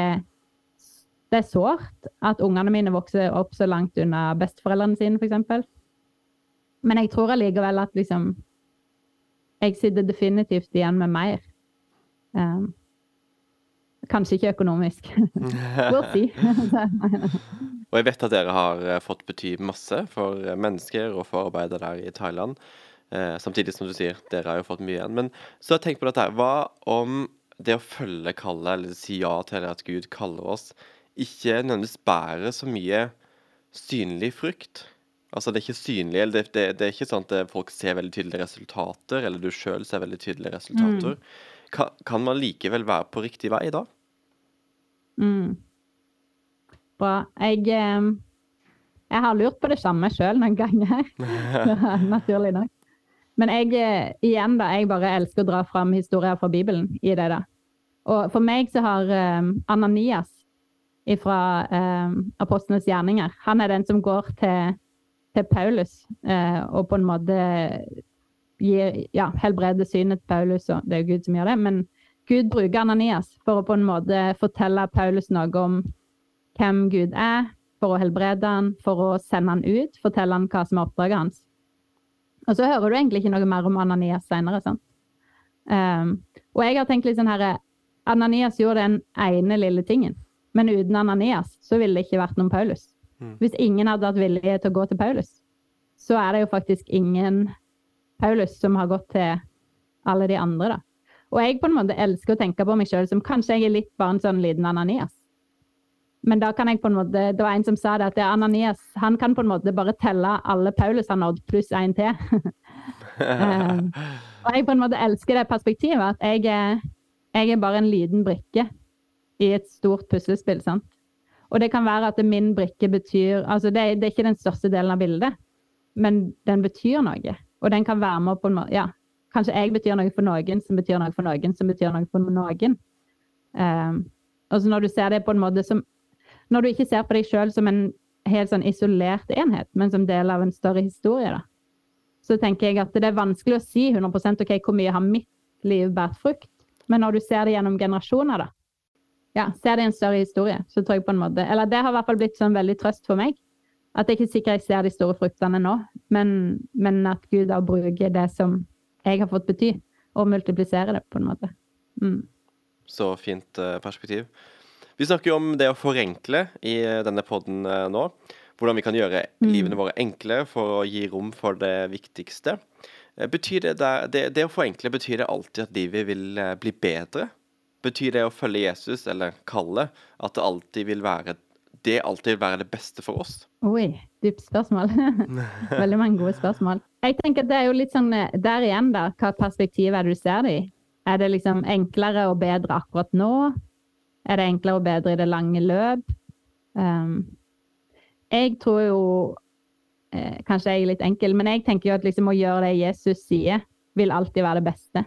det 1.31 1.41
er 1.41 1.47
sårt 1.47 2.11
at 2.25 2.43
ungene 2.43 2.73
mine 2.73 2.93
vokser 2.95 3.31
opp 3.35 3.55
så 3.55 3.67
langt 3.69 3.97
unna 3.99 4.29
besteforeldrene 4.39 4.99
sine, 4.99 5.19
f.eks. 5.21 5.67
Men 6.87 7.01
jeg 7.01 7.11
tror 7.15 7.33
allikevel 7.33 7.81
at 7.81 7.95
liksom 7.97 8.35
Jeg 9.57 9.73
sitter 9.73 10.05
definitivt 10.05 10.75
igjen 10.77 10.99
med 11.01 11.09
mer. 11.09 11.39
Um, 12.37 12.75
Kanskje 14.11 14.37
ikke 14.37 14.53
økonomisk. 14.55 15.09
we'll 15.91 16.05
see. 16.13 16.31
Og 17.87 17.99
jeg 17.99 18.07
vet 18.09 18.27
at 18.27 18.33
dere 18.33 18.55
har 18.55 18.83
eh, 18.83 18.99
fått 19.03 19.23
bety 19.27 19.55
masse 19.63 20.01
for 20.11 20.41
eh, 20.43 20.59
mennesker 20.59 21.15
og 21.15 21.27
for 21.29 21.47
arbeidet 21.47 21.81
der 21.83 22.03
i 22.03 22.13
Thailand. 22.15 22.57
Eh, 23.15 23.37
samtidig 23.39 23.75
som 23.75 23.87
du 23.87 23.95
sier, 23.95 24.19
dere 24.31 24.51
har 24.51 24.61
jo 24.61 24.67
fått 24.67 24.83
mye 24.83 24.97
igjen. 24.99 25.15
Men 25.17 25.31
så 25.59 25.73
har 25.73 25.81
jeg 25.81 25.85
tenkt 25.89 26.03
på 26.03 26.09
dette 26.09 26.25
her. 26.25 26.35
Hva 26.35 26.67
om 26.89 27.25
det 27.57 27.77
å 27.77 27.83
følge 27.83 28.35
kallet, 28.37 28.73
eller 28.73 28.97
si 28.97 29.21
ja 29.23 29.33
til 29.47 29.65
at 29.65 29.83
Gud 29.87 30.09
kaller 30.13 30.53
oss, 30.57 30.69
ikke 31.17 31.63
nødvendigvis 31.63 31.97
bærer 32.05 32.53
så 32.53 32.69
mye 32.69 33.07
synlig 33.75 34.33
frukt? 34.37 34.85
Altså 35.35 35.51
det 35.51 35.59
er 35.59 35.65
ikke 35.65 35.81
synlig, 35.81 36.21
eller 36.21 36.35
det, 36.37 36.53
det, 36.55 36.65
det 36.79 36.87
er 36.87 36.95
ikke 36.95 37.09
sånn 37.09 37.25
at 37.27 37.35
eh, 37.35 37.49
folk 37.51 37.71
ser 37.73 37.97
veldig 37.97 38.13
tydelige 38.15 38.45
resultater, 38.45 39.27
eller 39.27 39.41
du 39.43 39.49
sjøl 39.51 39.85
ser 39.87 40.03
veldig 40.03 40.19
tydelige 40.23 40.55
resultater. 40.55 41.17
Ka, 41.75 41.89
kan 42.07 42.23
man 42.23 42.39
likevel 42.39 42.85
være 42.87 43.09
på 43.11 43.23
riktig 43.25 43.51
vei 43.51 43.67
da? 43.73 43.83
Mm. 45.17 45.57
Bra. 46.97 47.25
Jeg, 47.39 47.67
eh, 47.67 48.07
jeg 49.11 49.25
har 49.27 49.37
lurt 49.37 49.59
på 49.61 49.69
det 49.71 49.79
samme 49.81 50.09
sjøl 50.13 50.41
noen 50.41 50.57
ganger. 50.57 51.05
Naturlig 52.13 52.53
nok. 52.55 52.71
Men 53.37 53.53
jeg, 53.53 53.73
eh, 53.77 54.15
igjen 54.25 54.57
da, 54.57 54.71
jeg 54.73 54.89
bare 54.89 55.13
elsker 55.19 55.45
å 55.45 55.51
dra 55.51 55.61
fram 55.69 55.93
historier 55.93 56.39
fra 56.41 56.49
Bibelen 56.49 56.89
i 57.01 57.13
det. 57.13 57.29
da. 57.33 57.43
Og 58.07 58.31
for 58.33 58.41
meg 58.41 58.71
så 58.73 58.81
har 58.85 59.13
eh, 59.13 59.53
Ananias 59.69 60.31
fra 61.15 61.63
um, 61.71 62.33
Apostlenes 62.43 62.83
gjerninger 62.83 63.31
Han 63.45 63.61
er 63.63 63.71
den 63.71 63.85
som 63.87 64.01
går 64.03 64.25
til, 64.41 64.73
til 65.37 65.45
Paulus 65.47 66.01
uh, 66.27 66.67
og 66.67 66.89
på 66.89 66.97
en 66.97 67.05
måte 67.07 67.37
gir, 68.59 69.05
ja, 69.15 69.29
helbreder 69.39 69.87
synet 69.87 70.19
til 70.19 70.27
Paulus, 70.27 70.67
og 70.73 70.81
det 70.83 70.97
er 70.97 71.03
jo 71.03 71.13
Gud 71.13 71.27
som 71.27 71.37
gjør 71.37 71.51
det. 71.51 71.57
Men 71.61 71.79
Gud 72.27 72.49
bruker 72.51 72.81
Ananias 72.81 73.29
for 73.45 73.61
å 73.61 73.65
på 73.67 73.77
en 73.77 73.85
måte 73.87 74.33
fortelle 74.41 74.87
Paulus 74.91 75.29
noe 75.31 75.47
om 75.61 75.77
hvem 76.59 76.87
Gud 76.91 77.13
er, 77.15 77.53
for 77.79 77.93
å 77.93 77.99
helbrede 78.01 78.49
han, 78.49 78.71
for 78.83 78.99
å 79.03 79.09
sende 79.21 79.53
han 79.53 79.63
ut, 79.63 79.99
fortelle 80.01 80.35
han 80.35 80.47
hva 80.51 80.63
som 80.65 80.79
er 80.79 80.89
oppdraget 80.89 81.21
hans. 81.21 81.43
Og 82.47 82.57
så 82.57 82.67
hører 82.67 82.89
du 82.89 82.97
egentlig 82.97 83.21
ikke 83.21 83.31
noe 83.31 83.47
mer 83.47 83.67
om 83.67 83.77
Ananias 83.79 84.25
senere. 84.27 84.59
sant? 84.63 84.81
Um, 85.69 86.17
og 86.55 86.63
jeg 86.63 86.77
har 86.79 86.87
tenkt 86.87 87.07
litt 87.07 87.19
sånn 87.19 87.29
her 87.29 87.59
Ananias 88.07 88.59
gjorde 88.59 88.85
den 88.85 89.01
ene 89.19 89.57
lille 89.59 89.83
tingen, 89.83 90.15
men 90.55 90.71
uten 90.71 90.95
Ananias 90.95 91.57
så 91.61 91.79
ville 91.79 91.99
det 91.99 92.07
ikke 92.07 92.21
vært 92.21 92.39
noen 92.39 92.51
Paulus. 92.51 92.87
Mm. 93.19 93.35
Hvis 93.41 93.57
ingen 93.59 93.89
hadde 93.91 94.07
hatt 94.07 94.19
vilje 94.19 94.59
til 94.63 94.71
å 94.71 94.77
gå 94.77 94.85
til 94.87 94.99
Paulus, 94.99 95.31
så 95.99 96.15
er 96.21 96.33
det 96.33 96.45
jo 96.45 96.51
faktisk 96.53 96.87
ingen 96.87 97.47
Paulus 98.21 98.55
som 98.61 98.77
har 98.79 98.87
gått 98.87 99.09
til 99.11 99.41
alle 100.07 100.27
de 100.31 100.37
andre, 100.39 100.77
da. 100.77 100.86
Og 101.33 101.41
jeg 101.43 101.59
på 101.59 101.67
en 101.67 101.75
måte 101.75 101.95
elsker 101.99 102.35
å 102.35 102.39
tenke 102.39 102.65
på 102.65 102.75
meg 102.79 102.89
sjøl 102.89 103.07
som 103.09 103.23
kanskje 103.23 103.57
jeg 103.57 103.67
er 103.67 103.75
litt 103.75 103.89
bare 103.99 104.15
en 104.15 104.23
sånn 104.23 104.43
liten 104.43 104.67
Ananias. 104.67 105.11
Men 106.27 106.41
da 106.41 106.49
kan 106.55 106.67
jeg 106.71 106.81
på 106.83 106.89
en 106.89 106.97
måte, 106.97 107.29
det 107.35 107.43
var 107.43 107.55
en 107.55 107.65
som 107.67 107.77
sa 107.79 107.95
det, 107.99 108.09
at 108.09 108.17
det 108.17 108.23
er 108.23 108.33
Ananias 108.33 108.81
han 108.99 109.15
kan 109.19 109.35
på 109.35 109.43
en 109.43 109.51
måte 109.51 109.73
bare 109.75 109.95
telle 110.01 110.37
alle 110.43 110.73
Paulus 110.75 111.07
har 111.11 111.19
nådd, 111.19 111.39
pluss 111.47 111.69
én 111.75 111.93
til. 111.95 112.11
um, 113.21 113.87
og 114.43 114.55
jeg 114.55 114.65
på 114.67 114.75
en 114.75 114.83
måte 114.83 114.99
elsker 115.07 115.39
det 115.39 115.47
perspektivet, 115.51 116.17
at 116.17 116.23
jeg 116.23 116.45
er, 116.51 116.81
jeg 117.37 117.53
er 117.53 117.63
bare 117.63 117.79
en 117.83 117.89
liten 117.91 118.25
brikke 118.27 118.67
i 119.39 119.51
et 119.55 119.67
stort 119.71 120.07
puslespill. 120.11 120.63
sant? 120.63 120.83
Og 121.47 121.61
det 121.63 121.71
kan 121.71 121.85
være 121.87 122.11
at 122.11 122.23
min 122.25 122.53
brikke 122.55 122.89
betyr 122.91 123.45
altså 123.47 123.69
det, 123.71 124.01
det 124.01 124.09
er 124.09 124.15
ikke 124.15 124.27
den 124.27 124.39
største 124.39 124.71
delen 124.71 124.91
av 124.91 124.99
bildet, 124.99 125.37
men 125.95 126.33
den 126.47 126.63
betyr 126.65 127.03
noe. 127.05 127.37
Og 127.61 127.71
den 127.71 127.85
kan 127.85 128.01
være 128.01 128.19
med 128.25 128.41
på 128.41 128.51
en 128.51 128.57
måte 128.59 128.75
ja, 128.75 128.89
Kanskje 129.35 129.55
jeg 129.55 129.73
betyr 129.75 129.97
noe 129.99 130.11
for 130.15 130.25
noen, 130.25 130.61
som 130.63 130.79
betyr 130.79 131.01
noe 131.01 131.13
for 131.15 131.27
noen, 131.27 131.53
som 131.55 131.69
betyr 131.69 131.93
noe 131.93 132.07
for 132.11 132.23
noen. 132.23 132.77
Um, 133.57 134.01
altså 134.53 134.71
når 134.71 134.85
du 134.85 134.89
ser 134.91 135.11
det 135.13 135.23
på 135.25 135.33
en 135.33 135.41
måte 135.41 135.63
som 135.65 135.81
Når 136.51 136.61
du 136.61 136.67
ikke 136.69 136.85
ser 136.87 137.03
på 137.03 137.15
deg 137.15 137.25
sjøl 137.27 137.49
som 137.51 137.67
en 137.67 137.79
helt 138.27 138.51
sånn 138.51 138.63
isolert 138.63 139.31
enhet, 139.35 139.67
men 139.75 139.91
som 139.91 140.05
del 140.07 140.29
av 140.31 140.43
en 140.43 140.51
større 140.51 140.79
historie, 140.79 141.31
da, 141.33 141.41
så 142.23 142.37
tenker 142.39 142.69
jeg 142.69 142.79
at 142.79 142.93
det 142.95 143.03
er 143.07 143.17
vanskelig 143.17 143.57
å 143.57 143.63
si 143.63 143.89
100% 143.91 144.43
ok, 144.43 144.53
hvor 144.63 144.75
mye 144.75 144.93
har 144.95 145.03
mitt 145.03 145.27
liv 145.67 145.91
båret 145.95 146.15
frukt. 146.21 146.47
Men 146.87 147.03
når 147.03 147.17
du 147.17 147.19
ser 147.23 147.47
det 147.47 147.57
gjennom 147.57 147.75
generasjoner, 147.79 148.45
da, 148.45 148.47
ja, 149.35 149.49
ser 149.59 149.75
det 149.75 149.85
i 149.85 149.89
en 149.89 149.95
større 149.95 150.21
historie, 150.23 150.61
så 150.71 150.81
tror 150.81 150.97
jeg 150.97 151.05
på 151.07 151.13
en 151.13 151.21
måte 151.21 151.43
Eller 151.43 151.67
det 151.69 151.83
har 151.83 151.91
i 151.91 151.97
hvert 151.97 152.07
fall 152.07 152.19
blitt 152.19 152.39
sånn 152.39 152.55
veldig 152.55 152.77
trøst 152.79 153.05
for 153.07 153.19
meg. 153.19 153.35
At 153.97 154.09
jeg 154.09 154.17
ikke 154.17 154.27
er 154.27 154.33
sikker 154.33 154.57
jeg 154.57 154.65
ser 154.65 154.85
de 154.85 154.93
store 154.93 155.17
fruktene 155.17 155.59
nå, 155.61 155.75
men, 156.13 156.31
men 156.73 157.03
at 157.09 157.23
Gud 157.33 157.47
da 157.51 157.59
bruker 157.65 158.13
det 158.13 158.27
som 158.33 158.59
jeg 159.07 159.23
har 159.23 159.29
fått 159.31 159.47
bety, 159.47 159.71
og 160.17 160.29
multiplisere 160.31 160.95
det 160.97 161.03
på 161.11 161.21
en 161.21 161.29
måte. 161.29 161.51
Mm. 162.01 162.21
Så 162.87 163.11
fint 163.19 163.61
uh, 163.61 163.77
perspektiv. 163.83 164.27
Vi 164.97 165.05
snakker 165.05 165.31
jo 165.31 165.37
om 165.37 165.49
det 165.59 165.69
å 165.69 165.77
forenkle 165.77 166.47
i 166.65 166.79
uh, 166.85 167.01
denne 167.05 167.23
poden 167.27 167.65
uh, 167.67 167.85
nå. 167.91 168.07
Hvordan 168.57 168.79
vi 168.79 168.85
kan 168.85 168.97
gjøre 168.97 169.25
mm. 169.43 169.49
livene 169.53 169.77
våre 169.77 169.93
enkle 170.01 170.41
for 170.49 170.79
å 170.79 170.85
gi 170.87 171.05
rom 171.11 171.29
for 171.35 171.59
det 171.61 171.91
viktigste. 171.93 172.57
Betyr 173.17 173.67
det, 173.67 173.75
det, 174.13 174.23
det, 174.33 174.45
å 174.45 174.49
forenkle, 174.49 174.89
betyr 174.93 175.21
det 175.21 175.27
alltid 175.29 175.63
at 175.63 175.77
livet 175.77 176.07
vil 176.09 176.39
bli 176.61 176.73
bedre? 176.73 177.27
Betyr 177.85 178.13
det 178.13 178.23
å 178.25 178.33
følge 178.33 178.63
Jesus, 178.63 179.05
eller 179.09 179.37
kalle, 179.49 179.87
at 180.21 180.33
det 180.37 180.45
alltid 180.45 180.89
vil 180.89 181.05
være 181.05 181.35
det 181.87 182.01
alltid 182.05 182.39
være 182.41 182.61
det 182.61 182.69
beste 182.71 183.03
for 183.05 183.23
oss? 183.23 183.39
Oi, 183.65 183.89
dypt 184.23 184.43
spørsmål. 184.45 184.91
Veldig 185.81 185.99
mange 185.99 186.19
gode 186.19 186.35
spørsmål. 186.37 186.83
Jeg 187.05 187.17
tenker 187.21 187.45
at 187.45 187.49
det 187.49 187.57
er 187.57 187.69
jo 187.69 187.77
litt 187.77 187.95
sånn 187.95 188.11
der 188.11 188.67
igjen, 188.67 188.91
da. 188.95 189.07
Hva 189.17 189.31
perspektiv 189.37 189.95
er 189.95 190.05
det 190.05 190.17
du 190.17 190.19
ser 190.19 190.43
det 190.45 190.53
i? 190.57 190.65
Er 191.07 191.21
det 191.21 191.31
liksom 191.31 191.63
enklere 191.69 192.27
og 192.27 192.41
bedre 192.41 192.81
akkurat 192.81 193.09
nå? 193.15 193.31
Er 194.27 194.39
det 194.39 194.47
enklere 194.51 194.81
og 194.81 194.87
bedre 194.87 195.15
i 195.15 195.19
det 195.19 195.27
lange 195.29 195.63
løp? 195.63 196.03
Um, 196.77 197.21
jeg 198.29 198.57
tror 198.61 198.81
jo 198.83 199.01
eh, 200.13 200.37
Kanskje 200.45 200.75
jeg 200.75 200.83
er 200.83 200.89
litt 200.91 201.05
enkel, 201.05 201.33
men 201.37 201.49
jeg 201.49 201.63
tenker 201.65 201.89
jo 201.89 201.95
at 201.95 202.05
liksom 202.05 202.27
å 202.29 202.35
gjøre 202.35 202.67
det 202.67 202.81
Jesus 202.81 203.23
sier, 203.25 203.63
vil 203.97 204.11
alltid 204.13 204.43
være 204.45 204.61
det 204.61 204.67
beste. 204.67 205.03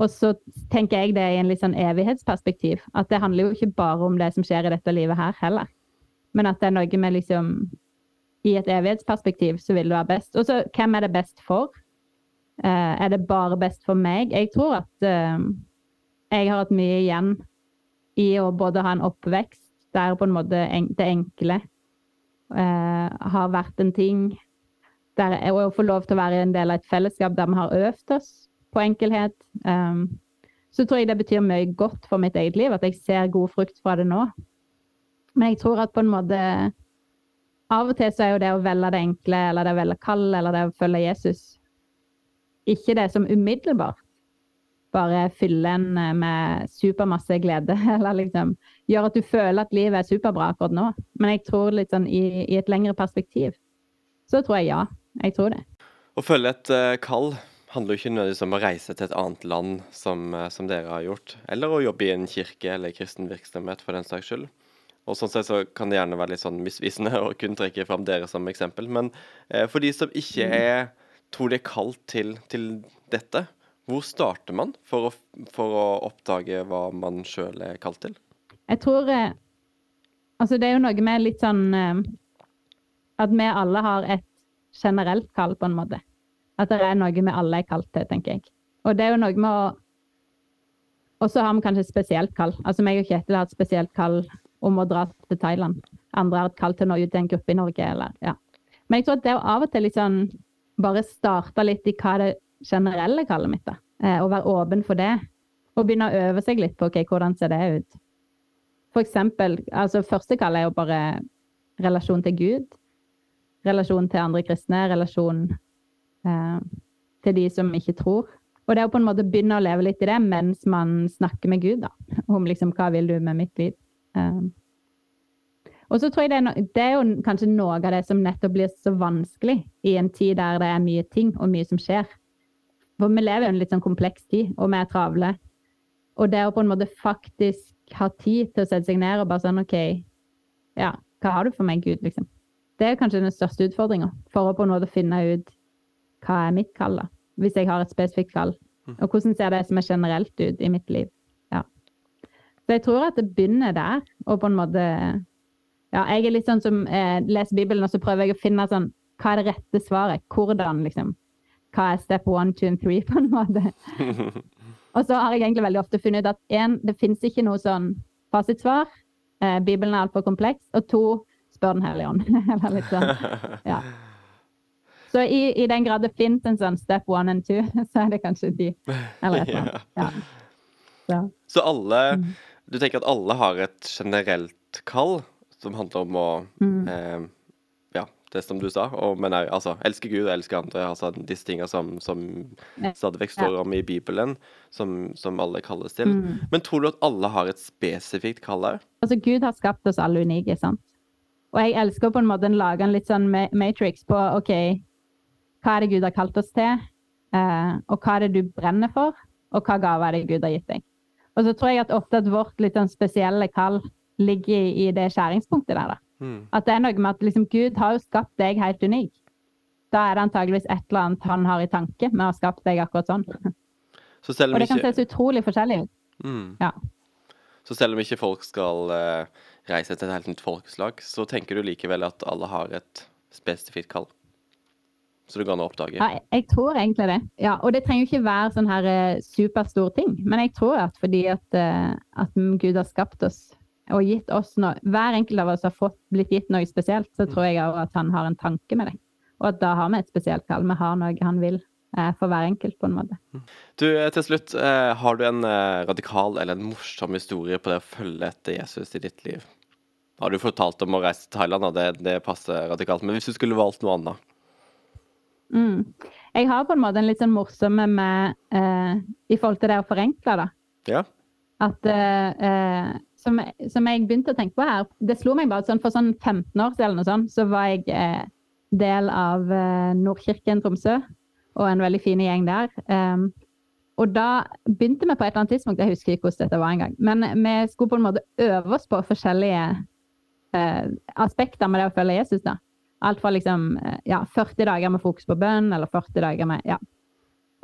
Og 0.00 0.08
så 0.08 0.32
tenker 0.72 1.02
jeg 1.02 1.14
det 1.16 1.26
i 1.34 1.38
en 1.40 1.50
litt 1.50 1.60
sånn 1.60 1.76
evighetsperspektiv. 1.76 2.80
At 2.96 3.10
det 3.12 3.20
handler 3.20 3.48
jo 3.48 3.56
ikke 3.56 3.74
bare 3.76 4.06
om 4.06 4.16
det 4.20 4.32
som 4.36 4.46
skjer 4.46 4.66
i 4.66 4.72
dette 4.72 4.94
livet 4.96 5.18
her 5.18 5.36
heller. 5.42 5.68
Men 6.36 6.48
at 6.48 6.60
det 6.60 6.70
er 6.70 6.76
noe 6.78 7.00
med 7.02 7.16
liksom 7.18 7.52
I 8.48 8.54
et 8.56 8.68
evighetsperspektiv 8.72 9.58
så 9.60 9.74
vil 9.76 9.90
det 9.90 9.98
være 9.98 10.12
best. 10.14 10.36
Og 10.40 10.46
så 10.48 10.62
hvem 10.72 10.96
er 10.96 11.04
det 11.04 11.12
best 11.12 11.42
for? 11.44 11.68
Uh, 12.64 12.96
er 12.96 13.12
det 13.12 13.26
bare 13.28 13.58
best 13.60 13.84
for 13.84 13.96
meg? 13.96 14.32
Jeg 14.32 14.48
tror 14.54 14.78
at 14.80 15.04
uh, 15.04 15.42
jeg 16.30 16.48
har 16.48 16.62
hatt 16.62 16.72
mye 16.72 17.02
igjen 17.02 17.34
i 18.20 18.30
å 18.40 18.50
både 18.52 18.84
ha 18.84 18.94
en 18.96 19.04
oppvekst 19.04 19.60
der 19.96 20.16
på 20.16 20.24
en 20.24 20.32
måte 20.32 20.56
en, 20.56 20.88
det 20.96 21.08
enkle 21.08 21.58
uh, 22.56 23.08
har 23.34 23.52
vært 23.52 23.80
en 23.84 23.92
ting. 23.96 24.30
Der, 25.20 25.36
og 25.52 25.60
å 25.66 25.72
få 25.76 25.84
lov 25.84 26.06
til 26.06 26.16
å 26.16 26.22
være 26.22 26.44
en 26.46 26.56
del 26.56 26.72
av 26.72 26.80
et 26.80 26.88
fellesskap 26.88 27.36
der 27.36 27.50
vi 27.50 27.60
har 27.60 27.76
øvd 27.76 28.16
oss 28.16 28.30
på 28.72 28.82
enkelhet. 28.82 29.34
Um, 29.64 30.06
så 30.70 30.84
tror 30.86 31.00
jeg 31.00 31.10
det 31.10 31.18
betyr 31.18 31.42
mye 31.42 31.70
godt 31.76 32.06
for 32.08 32.22
mitt 32.22 32.36
eget 32.38 32.58
liv, 32.58 32.72
at 32.72 32.84
jeg 32.86 32.98
ser 32.98 33.32
god 33.32 33.50
frukt 33.54 33.80
fra 33.82 33.96
det 33.98 34.06
nå. 34.06 34.26
Men 35.34 35.52
jeg 35.52 35.62
tror 35.62 35.82
at 35.82 35.94
på 35.94 36.04
en 36.04 36.12
måte 36.12 36.38
Av 37.70 37.86
og 37.86 37.94
til 37.94 38.10
så 38.10 38.24
er 38.24 38.30
jo 38.32 38.38
det 38.42 38.48
å 38.50 38.62
velge 38.64 38.88
det 38.90 38.98
enkle, 38.98 39.40
eller 39.50 39.66
det 39.66 39.72
å 39.76 39.78
velge 39.78 40.02
kall, 40.02 40.24
eller 40.34 40.54
det 40.56 40.62
å 40.66 40.72
følge 40.74 41.04
Jesus, 41.04 41.42
ikke 42.66 42.96
det 42.98 43.04
som 43.12 43.28
umiddelbart 43.30 44.00
bare 44.90 45.28
fyller 45.38 45.76
en 45.76 45.98
eh, 45.98 46.14
med 46.18 46.70
supermasse 46.74 47.38
glede, 47.38 47.76
eller 47.94 48.18
liksom 48.24 48.56
gjør 48.90 49.06
at 49.06 49.18
du 49.18 49.22
føler 49.22 49.62
at 49.62 49.76
livet 49.76 50.00
er 50.00 50.08
superbra 50.08 50.50
akkurat 50.50 50.74
nå. 50.74 50.88
Men 51.22 51.36
jeg 51.36 51.44
tror 51.46 51.76
litt 51.78 51.94
sånn 51.94 52.08
i, 52.10 52.24
i 52.50 52.58
et 52.58 52.70
lengre 52.70 52.96
perspektiv, 52.98 53.54
så 54.30 54.42
tror 54.42 54.60
jeg 54.60 54.72
ja. 54.72 54.86
Jeg 55.24 55.34
tror 55.34 55.50
det. 55.50 55.64
Å 56.18 56.22
følge 56.22 56.52
et 56.54 56.70
uh, 56.70 56.96
kall 57.02 57.32
handler 57.74 57.94
jo 57.94 58.00
ikke 58.00 58.12
nødvendigvis 58.14 58.44
om 58.46 58.56
å 58.56 58.62
reise 58.62 58.94
til 58.94 59.06
et 59.06 59.16
annet 59.16 59.44
land, 59.46 59.82
som, 59.94 60.32
eh, 60.34 60.48
som, 60.52 60.68
dere 60.70 60.90
har 60.90 61.04
gjort, 61.06 61.36
eller 61.48 61.70
å 61.70 61.82
jobbe 61.84 62.06
i 62.06 62.14
en 62.14 62.26
kirke 62.30 62.74
eller 62.74 62.94
kristen 62.96 63.30
virksomhet, 63.30 63.82
for 63.84 63.96
den 63.96 64.06
saks 64.06 64.30
skyld. 64.30 64.48
Og 65.08 65.16
sånn 65.18 65.32
sett 65.32 65.48
så 65.48 65.62
kan 65.74 65.90
det 65.90 65.98
gjerne 65.98 66.18
være 66.20 66.34
litt 66.34 66.42
sånn 66.42 66.60
misvisende 66.62 67.14
å 67.26 67.32
kun 67.38 67.56
trekke 67.58 67.86
fram 67.88 68.06
dere 68.08 68.28
som 68.30 68.48
eksempel. 68.50 68.90
Men 68.90 69.12
eh, 69.48 69.66
for 69.70 69.82
de 69.82 69.92
som 69.96 70.12
ikke 70.12 70.48
mm. 70.50 70.56
er, 70.58 70.90
tror 71.34 71.50
de 71.50 71.58
er 71.60 71.66
kalt 71.66 72.00
til, 72.10 72.36
til 72.52 72.72
dette, 73.12 73.46
hvor 73.90 74.04
starter 74.06 74.54
man 74.54 74.74
for 74.86 75.08
å, 75.08 75.12
for 75.54 75.74
å 75.74 75.86
oppdage 76.10 76.62
hva 76.68 76.88
man 76.94 77.24
sjøl 77.26 77.62
er 77.66 77.80
kalt 77.82 78.02
til? 78.04 78.18
Jeg 78.70 78.82
tror 78.84 79.08
eh, 79.10 79.30
Altså, 80.40 80.56
det 80.56 80.70
er 80.70 80.78
jo 80.78 80.80
noe 80.80 81.04
med 81.04 81.20
litt 81.20 81.42
sånn 81.42 81.74
eh, 81.76 81.98
At 83.20 83.32
vi 83.34 83.44
alle 83.44 83.82
har 83.84 84.06
et 84.16 84.24
generelt 84.80 85.26
kall, 85.36 85.52
på 85.58 85.66
en 85.66 85.74
måte. 85.76 85.98
At 86.60 86.72
det 86.72 86.80
er 86.84 86.98
noe 86.98 87.14
vi 87.14 87.24
alle 87.32 87.62
er 87.62 87.68
kalt 87.68 87.88
til, 87.94 88.04
tenker 88.08 88.36
jeg. 88.36 88.44
Og 88.84 88.96
det 88.96 89.06
er 89.06 89.14
jo 89.14 89.22
noe 89.22 89.36
med 89.36 89.50
å 89.50 89.70
Og 91.20 91.28
så 91.28 91.42
har 91.44 91.52
vi 91.52 91.60
kanskje 91.60 91.82
et 91.84 91.90
spesielt 91.90 92.30
kall. 92.32 92.54
Altså 92.64 92.80
meg 92.80 93.02
og 93.02 93.08
Kjetil 93.08 93.36
har 93.36 93.44
et 93.44 93.52
spesielt 93.52 93.90
kall 93.92 94.22
om 94.64 94.78
å 94.80 94.86
dra 94.88 95.02
til 95.28 95.36
Thailand. 95.36 95.82
Andre 96.16 96.38
har 96.38 96.48
et 96.48 96.56
kall 96.56 96.72
til 96.72 96.88
å 96.88 96.94
nå 96.94 96.96
ut 97.02 97.10
til 97.12 97.20
en 97.20 97.28
gruppe 97.28 97.52
i 97.52 97.58
Norge, 97.58 97.84
eller 97.84 98.14
ja. 98.24 98.32
Men 98.88 99.02
jeg 99.02 99.06
tror 99.06 99.18
at 99.18 99.26
det 99.26 99.34
å 99.36 99.42
av 99.52 99.66
og 99.66 99.72
til 99.72 99.84
liksom 99.84 100.16
bare 100.80 101.02
starte 101.04 101.64
litt 101.66 101.84
i 101.86 101.94
hva 102.00 102.16
det 102.22 102.30
generelle 102.64 103.26
kallet 103.28 103.52
mitt, 103.52 103.66
da. 103.68 103.76
Eh, 104.02 104.16
og 104.22 104.30
være 104.32 104.48
åpen 104.48 104.84
for 104.86 104.96
det. 104.96 105.12
Og 105.76 105.84
begynne 105.84 106.08
å 106.08 106.22
øve 106.30 106.42
seg 106.44 106.60
litt 106.60 106.78
på 106.80 106.88
ok, 106.88 107.02
hvordan 107.08 107.36
ser 107.36 107.52
det 107.52 107.60
ut. 107.76 108.00
For 108.96 109.04
eksempel, 109.04 109.60
altså 109.76 110.02
første 110.02 110.40
kall 110.40 110.56
er 110.56 110.66
jo 110.66 110.74
bare 110.74 111.20
relasjon 111.84 112.24
til 112.24 112.36
Gud. 112.36 112.78
Relasjon 113.68 114.08
til 114.08 114.24
andre 114.24 114.42
kristne, 114.46 114.86
relasjon 114.90 115.44
til 116.24 117.36
de 117.36 117.46
som 117.52 117.72
ikke 117.76 117.96
tror. 118.00 118.28
Og 118.68 118.76
det 118.76 118.82
er 118.82 118.86
å 118.86 118.92
på 118.92 119.00
en 119.00 119.06
måte 119.08 119.26
begynne 119.26 119.56
å 119.58 119.64
leve 119.64 119.88
litt 119.88 120.02
i 120.04 120.06
det 120.06 120.18
mens 120.22 120.62
man 120.68 121.02
snakker 121.10 121.50
med 121.50 121.62
Gud, 121.64 121.82
da. 121.82 121.90
Om 122.36 122.46
liksom 122.46 122.74
hva 122.76 122.90
vil 122.94 123.08
du 123.10 123.16
med 123.18 123.40
mitt 123.42 123.58
liv. 123.58 123.74
Um, 124.14 124.52
og 125.90 125.98
så 125.98 126.10
tror 126.10 126.24
jeg 126.24 126.30
det 126.30 126.38
er, 126.38 126.44
no, 126.46 126.52
det 126.54 126.82
er, 126.84 126.92
jo 126.94 127.22
kanskje 127.26 127.48
noe 127.50 127.80
av 127.80 127.88
det 127.90 128.04
som 128.06 128.22
nettopp 128.22 128.54
blir 128.54 128.70
så 128.70 128.92
vanskelig 128.94 129.58
i 129.86 129.96
en 129.98 130.10
tid 130.14 130.38
der 130.38 130.60
det 130.62 130.68
er 130.70 130.84
mye 130.84 131.06
ting 131.10 131.32
og 131.34 131.50
mye 131.50 131.66
som 131.66 131.80
skjer. 131.82 132.06
For 133.00 133.10
vi 133.10 133.24
lever 133.24 133.48
jo 133.48 133.54
en 133.54 133.58
litt 133.58 133.74
sånn 133.74 133.82
kompleks 133.82 134.26
tid, 134.30 134.52
og 134.54 134.70
vi 134.70 134.78
er 134.78 134.90
travle. 134.92 135.32
Og 136.20 136.30
det 136.30 136.44
å 136.46 136.54
på 136.54 136.62
en 136.62 136.70
måte 136.70 136.86
faktisk 137.00 137.96
ha 137.98 138.06
tid 138.20 138.52
til 138.54 138.62
å 138.62 138.68
sette 138.68 138.86
seg 138.86 139.00
ned 139.02 139.22
og 139.22 139.32
bare 139.32 139.42
sånn 139.42 139.62
OK, 139.64 139.74
ja, 140.78 140.92
hva 141.24 141.32
har 141.34 141.48
du 141.48 141.56
for 141.56 141.66
meg, 141.66 141.82
Gud, 141.82 142.04
liksom? 142.06 142.28
Det 142.78 142.86
er 142.86 143.00
kanskje 143.00 143.24
den 143.24 143.34
største 143.34 143.66
utfordringa, 143.66 144.12
for 144.30 144.46
å 144.46 144.54
på 144.56 144.64
en 144.64 144.70
måte 144.76 144.88
finne 144.88 145.18
ut 145.32 145.50
hva 146.26 146.42
er 146.46 146.56
mitt 146.56 146.70
kall, 146.76 146.98
da? 147.00 147.06
Hvis 147.40 147.56
jeg 147.56 147.68
har 147.70 147.82
et 147.82 147.92
spesifikt 147.92 148.34
kall. 148.34 148.52
Mm. 148.88 148.96
Og 148.98 149.08
hvordan 149.08 149.34
ser 149.36 149.54
det 149.54 149.64
som 149.68 149.80
er 149.80 149.86
generelt 149.86 150.42
ut 150.42 150.60
i 150.60 150.70
mitt 150.72 150.90
liv? 150.90 151.08
Ja. 151.52 151.62
Så 152.66 152.76
jeg 152.76 152.84
tror 152.84 153.08
at 153.08 153.18
det 153.18 153.30
begynner 153.34 153.72
der, 153.76 154.04
og 154.26 154.40
på 154.40 154.50
en 154.50 154.58
måte 154.58 154.86
Ja, 155.90 156.04
jeg 156.06 156.28
er 156.28 156.34
litt 156.36 156.46
sånn 156.46 156.60
som 156.62 156.84
eh, 156.86 157.18
leser 157.26 157.56
Bibelen, 157.58 157.82
og 157.82 157.90
så 157.90 157.98
prøver 157.98 158.28
jeg 158.28 158.36
å 158.36 158.42
finne 158.42 158.68
sånn 158.70 158.92
Hva 159.18 159.32
er 159.32 159.40
det 159.40 159.54
rette 159.54 159.80
svaret? 159.82 160.22
Hvordan, 160.30 160.84
liksom? 160.86 161.16
Hva 161.74 161.92
er 161.92 162.02
step 162.02 162.28
one, 162.30 162.54
two 162.54 162.68
and 162.70 162.80
three, 162.80 163.02
på 163.08 163.18
en 163.18 163.30
måte? 163.32 163.72
Og 164.98 165.06
så 165.06 165.14
har 165.14 165.34
jeg 165.34 165.44
egentlig 165.44 165.62
veldig 165.62 165.80
ofte 165.84 166.00
funnet 166.02 166.26
ut 166.26 166.32
at 166.32 166.40
én, 166.50 166.78
det 166.82 166.96
fins 166.98 167.22
ikke 167.22 167.44
noe 167.46 167.60
sånn 167.62 167.92
fasitsvar. 168.34 168.88
Eh, 169.42 169.58
Bibelen 169.62 169.94
er 169.94 170.06
altfor 170.06 170.24
kompleks. 170.26 170.64
Og 170.74 170.86
to, 170.90 171.02
spør 171.54 171.78
Den 171.78 171.86
hellige 171.86 172.08
ånd. 172.10 172.24
Eller 172.54 172.74
litt 172.74 172.90
sånn. 172.90 173.12
Ja. 173.68 173.80
Så 175.10 175.24
i, 175.26 175.40
i 175.58 175.66
den 175.66 175.84
grad 175.84 176.02
det 176.06 176.12
fins 176.16 176.44
en 176.46 176.58
sånn 176.60 176.76
step 176.78 177.08
one 177.10 177.30
and 177.32 177.44
two, 177.46 177.62
så 177.92 178.04
er 178.04 178.12
det 178.14 178.20
kanskje 178.22 178.52
de. 178.56 178.68
Eller 179.22 179.42
et 179.42 179.48
eller 179.50 179.74
annet. 179.98 180.30
Så. 181.10 181.20
Så 181.50 181.64
alle 181.66 182.00
Du 182.70 182.78
tenker 182.78 183.00
at 183.00 183.06
alle 183.10 183.34
har 183.34 183.58
et 183.64 183.88
generelt 183.98 184.82
kall 184.86 185.20
som 185.58 185.74
handler 185.74 186.04
om 186.06 186.16
å 186.16 186.28
Mm. 186.62 186.88
eh, 186.88 187.28
Ja, 187.96 188.04
det 188.32 188.44
som 188.46 188.60
du 188.62 188.68
sa. 188.70 188.84
Og, 188.94 189.18
men 189.18 189.32
òg 189.34 189.48
altså, 189.50 189.72
elske 189.84 190.08
Gud 190.08 190.28
og 190.28 190.30
elske 190.36 190.54
andre. 190.56 190.84
Altså 190.92 191.10
disse 191.26 191.44
tinga 191.48 191.66
som, 191.66 191.96
som 192.00 192.20
stadig 192.94 193.18
vekk 193.24 193.32
står 193.34 193.56
om 193.64 193.74
i 193.74 193.82
Bibelen, 193.82 194.36
som, 194.70 195.10
som 195.18 195.40
alle 195.42 195.60
kalles 195.60 195.92
til. 195.98 196.06
Mm. 196.14 196.38
Men 196.52 196.60
tror 196.62 196.80
du 196.80 196.88
at 196.92 197.00
alle 197.02 197.28
har 197.34 197.50
et 197.50 197.58
spesifikt 197.58 198.40
kall 198.46 198.62
òg? 198.76 198.78
Altså, 199.02 199.18
Gud 199.18 199.42
har 199.42 199.52
skapt 199.58 199.90
oss 199.90 199.98
alle 199.98 200.22
unike, 200.22 200.54
sant? 200.56 200.78
Og 201.50 201.58
jeg 201.64 201.74
elsker 201.82 202.12
på 202.14 202.22
en 202.22 202.30
måte 202.30 202.46
å 202.46 202.54
lage 202.54 202.86
en 202.86 202.92
litt 202.94 203.10
sånn 203.10 203.26
matrix 203.58 204.04
på 204.06 204.14
OK, 204.38 204.52
hva 205.64 205.76
er 205.76 205.84
det 205.84 205.90
Gud 205.94 206.06
har 206.06 206.14
kalt 206.16 206.36
oss 206.40 206.50
til? 206.56 206.80
Eh, 207.36 207.72
og 207.86 207.98
hva 208.00 208.16
er 208.16 208.26
det 208.26 208.32
du 208.36 208.52
brenner 208.56 208.90
for? 208.94 209.16
Og 209.54 209.66
hva 209.66 209.78
gave 209.82 210.06
er 210.06 210.16
det 210.16 210.28
Gud 210.30 210.46
har 210.46 210.54
gitt 210.54 210.68
deg? 210.70 210.84
Og 211.38 211.46
så 211.46 211.54
tror 211.56 211.72
jeg 211.72 211.84
at 211.84 211.94
ofte 211.94 212.20
at 212.20 212.28
vårt 212.30 212.62
litt 212.62 212.76
sånn 212.78 212.90
spesielle 212.90 213.48
kall 213.52 213.80
ligger 214.20 214.56
i, 214.56 214.86
i 214.86 214.92
det 214.94 215.08
skjæringspunktet 215.14 215.76
der. 215.76 215.94
da. 215.94 215.98
Mm. 216.20 216.40
At 216.52 216.66
det 216.66 216.74
er 216.74 216.84
noe 216.84 216.96
med 216.98 217.10
at 217.14 217.24
liksom, 217.24 217.46
Gud 217.50 217.78
har 217.80 217.96
jo 217.96 218.02
skapt 218.02 218.32
deg 218.40 218.60
helt 218.60 218.82
unik. 218.82 219.12
Da 219.90 220.04
er 220.06 220.18
det 220.18 220.26
antageligvis 220.28 220.68
et 220.68 220.84
eller 220.90 221.06
annet 221.08 221.26
han 221.26 221.46
har 221.48 221.64
i 221.64 221.70
tanke 221.70 222.10
med 222.12 222.24
å 222.24 222.30
ha 222.30 222.36
skapt 222.36 222.62
deg 222.66 222.82
akkurat 222.82 223.10
sånn. 223.10 223.26
Så 224.24 224.34
Og 224.36 224.58
det 224.60 224.68
kan 224.68 224.82
ikke 224.82 225.06
utrolig 225.06 225.40
forskjellig 225.46 225.84
ut. 225.86 225.92
mm. 226.24 226.48
Ja. 226.60 226.74
Så 227.64 227.76
selv 227.76 227.94
om 227.94 228.00
ikke 228.02 228.18
folk 228.20 228.42
skal 228.44 228.90
uh, 228.90 229.46
reise 229.68 229.94
til 229.94 230.08
et 230.08 230.12
helt 230.12 230.28
nytt 230.28 230.42
folkeslag, 230.42 231.00
så 231.04 231.24
tenker 231.28 231.56
du 231.56 231.62
likevel 231.64 232.04
at 232.04 232.24
alle 232.28 232.48
har 232.50 232.72
et 232.80 233.04
spesifikt 233.32 233.88
kall? 233.92 234.08
Så 235.30 235.38
det 235.38 235.46
går 235.46 235.54
an 235.54 235.62
å 235.62 235.68
oppdage? 235.70 235.94
Ja, 236.00 236.18
jeg- 236.32 236.48
tror 236.50 236.74
egentlig 236.74 237.06
det. 237.06 237.20
Ja, 237.38 237.52
og 237.62 237.72
det 237.72 237.84
trenger 237.84 238.02
jo 238.02 238.08
ikke 238.10 238.24
være 238.26 238.52
sånn 238.56 238.66
her 238.66 238.84
eh, 238.90 239.20
superstor 239.22 239.92
ting. 239.94 240.16
Men 240.26 240.40
jeg 240.42 240.54
tror 240.56 240.76
at 240.88 240.98
fordi 240.98 241.20
at, 241.30 241.54
eh, 241.54 241.94
at 242.18 242.34
Gud 242.34 242.74
har 242.74 242.88
skapt 242.88 243.22
oss 243.22 243.52
og 243.90 244.02
gitt 244.06 244.28
oss 244.30 244.56
noe 244.56 244.74
Hver 244.86 245.14
enkelt 245.18 245.40
av 245.42 245.48
oss 245.54 245.62
har 245.66 245.70
fått, 245.74 245.96
blitt 246.12 246.30
gitt 246.30 246.50
noe 246.50 246.66
spesielt, 246.66 247.08
så 247.18 247.26
tror 247.30 247.46
jeg 247.46 247.58
òg 247.62 247.78
at 247.84 247.94
han 247.94 248.10
har 248.10 248.26
en 248.26 248.36
tanke 248.36 248.76
med 248.76 248.86
det. 248.90 248.98
Og 249.40 249.48
at 249.48 249.60
da 249.60 249.74
har 249.74 249.88
vi 249.90 249.98
et 249.98 250.10
spesielt 250.10 250.46
kall. 250.46 250.66
Vi 250.66 250.74
har 250.74 250.96
noe 250.96 251.16
han 251.22 251.40
vil 251.40 251.60
eh, 251.96 252.12
for 252.18 252.26
hver 252.30 252.50
enkelt, 252.50 252.78
på 252.78 252.86
en 252.90 252.98
måte. 252.98 253.18
Du, 253.78 253.86
eh, 253.96 254.10
til 254.10 254.22
slutt, 254.22 254.54
har 254.58 255.16
du 255.16 255.24
en 255.24 255.42
radikal 255.86 256.38
eller 256.38 256.58
en 256.58 256.70
morsom 256.72 257.14
historie 257.14 257.58
på 257.58 257.70
det 257.70 257.78
å 257.80 257.88
følge 257.94 258.26
etter 258.30 258.58
Jesus 258.58 258.94
i 258.94 258.98
ditt 259.06 259.24
liv? 259.24 259.46
Har 260.20 260.30
du 260.30 260.38
fortalt 260.38 260.82
om 260.82 260.94
å 260.94 261.00
reise 261.00 261.24
til 261.28 261.38
Thailand, 261.38 261.64
og 261.64 261.74
det, 261.74 262.02
det 262.04 262.18
passer 262.22 262.68
radikalt. 262.68 263.02
Men 263.02 263.16
hvis 263.16 263.30
du 263.30 263.32
skulle 263.32 263.56
valgt 263.56 263.80
noe 263.82 263.94
annet? 263.96 264.26
Mm. 265.50 265.94
Jeg 266.34 266.46
har 266.46 266.66
på 266.66 266.76
en 266.76 266.82
måte 266.82 267.00
en 267.00 267.08
litt 267.08 267.22
sånn 267.22 267.32
morsomme 267.34 267.86
med 267.90 268.36
eh, 268.54 269.00
I 269.34 269.38
forhold 269.38 269.58
til 269.58 269.72
det 269.72 269.80
å 269.82 269.86
forenkle, 269.88 270.36
da. 270.38 270.46
Ja? 270.86 271.04
At 271.60 271.88
eh, 271.90 272.44
eh, 272.48 272.92
som, 273.20 273.40
som 273.68 273.88
jeg 273.90 274.06
begynte 274.06 274.32
å 274.32 274.38
tenke 274.38 274.56
på 274.56 274.64
her 274.64 274.86
Det 275.02 275.18
slo 275.20 275.34
meg 275.36 275.50
bare 275.50 275.66
sånn 275.66 275.82
for 275.82 275.92
sånn 275.92 276.14
15 276.14 276.54
år 276.54 276.76
siden 276.76 276.86
eller 276.86 277.00
noe 277.02 277.08
sånt, 277.08 277.34
så 277.34 277.48
var 277.50 277.72
jeg 277.72 277.84
eh, 277.90 278.22
del 278.70 279.10
av 279.10 279.50
eh, 279.50 279.92
Nordkirken 279.98 280.62
Tromsø 280.62 281.00
og 281.58 281.66
en 281.66 281.82
veldig 281.82 282.00
fin 282.00 282.20
gjeng 282.22 282.46
der. 282.46 282.70
Um, 282.86 283.30
og 284.00 284.14
da 284.14 284.44
begynte 284.64 285.04
vi 285.04 285.16
på 285.18 285.26
et 285.26 285.32
eller 285.32 285.42
annet 285.42 285.54
tidspunkt, 285.56 285.80
jeg 285.82 285.92
husker 285.92 286.14
ikke 286.14 286.28
hvordan 286.28 286.46
dette 286.46 286.60
var 286.62 286.74
engang, 286.76 286.94
men 286.98 287.26
vi 287.42 287.54
skulle 287.72 287.90
på 287.90 287.98
en 287.98 288.06
måte 288.06 288.22
øve 288.40 288.76
oss 288.76 288.86
på 288.88 289.00
forskjellige 289.10 289.64
eh, 290.56 290.86
aspekter 291.20 291.68
med 291.68 291.82
det 291.82 291.90
å 291.90 291.94
følge 291.98 292.16
Jesus. 292.20 292.40
da. 292.46 292.56
Alt 293.00 293.20
fra 293.20 293.32
liksom, 293.32 293.76
eh, 293.80 293.98
ja, 294.04 294.24
40 294.34 294.66
dager 294.68 294.92
med 294.92 295.00
fokus 295.00 295.26
på 295.26 295.36
bønn, 295.40 295.72
eller 295.72 295.88
40 295.88 296.20
dager 296.20 296.48
med 296.48 296.64
ja. 296.68 296.76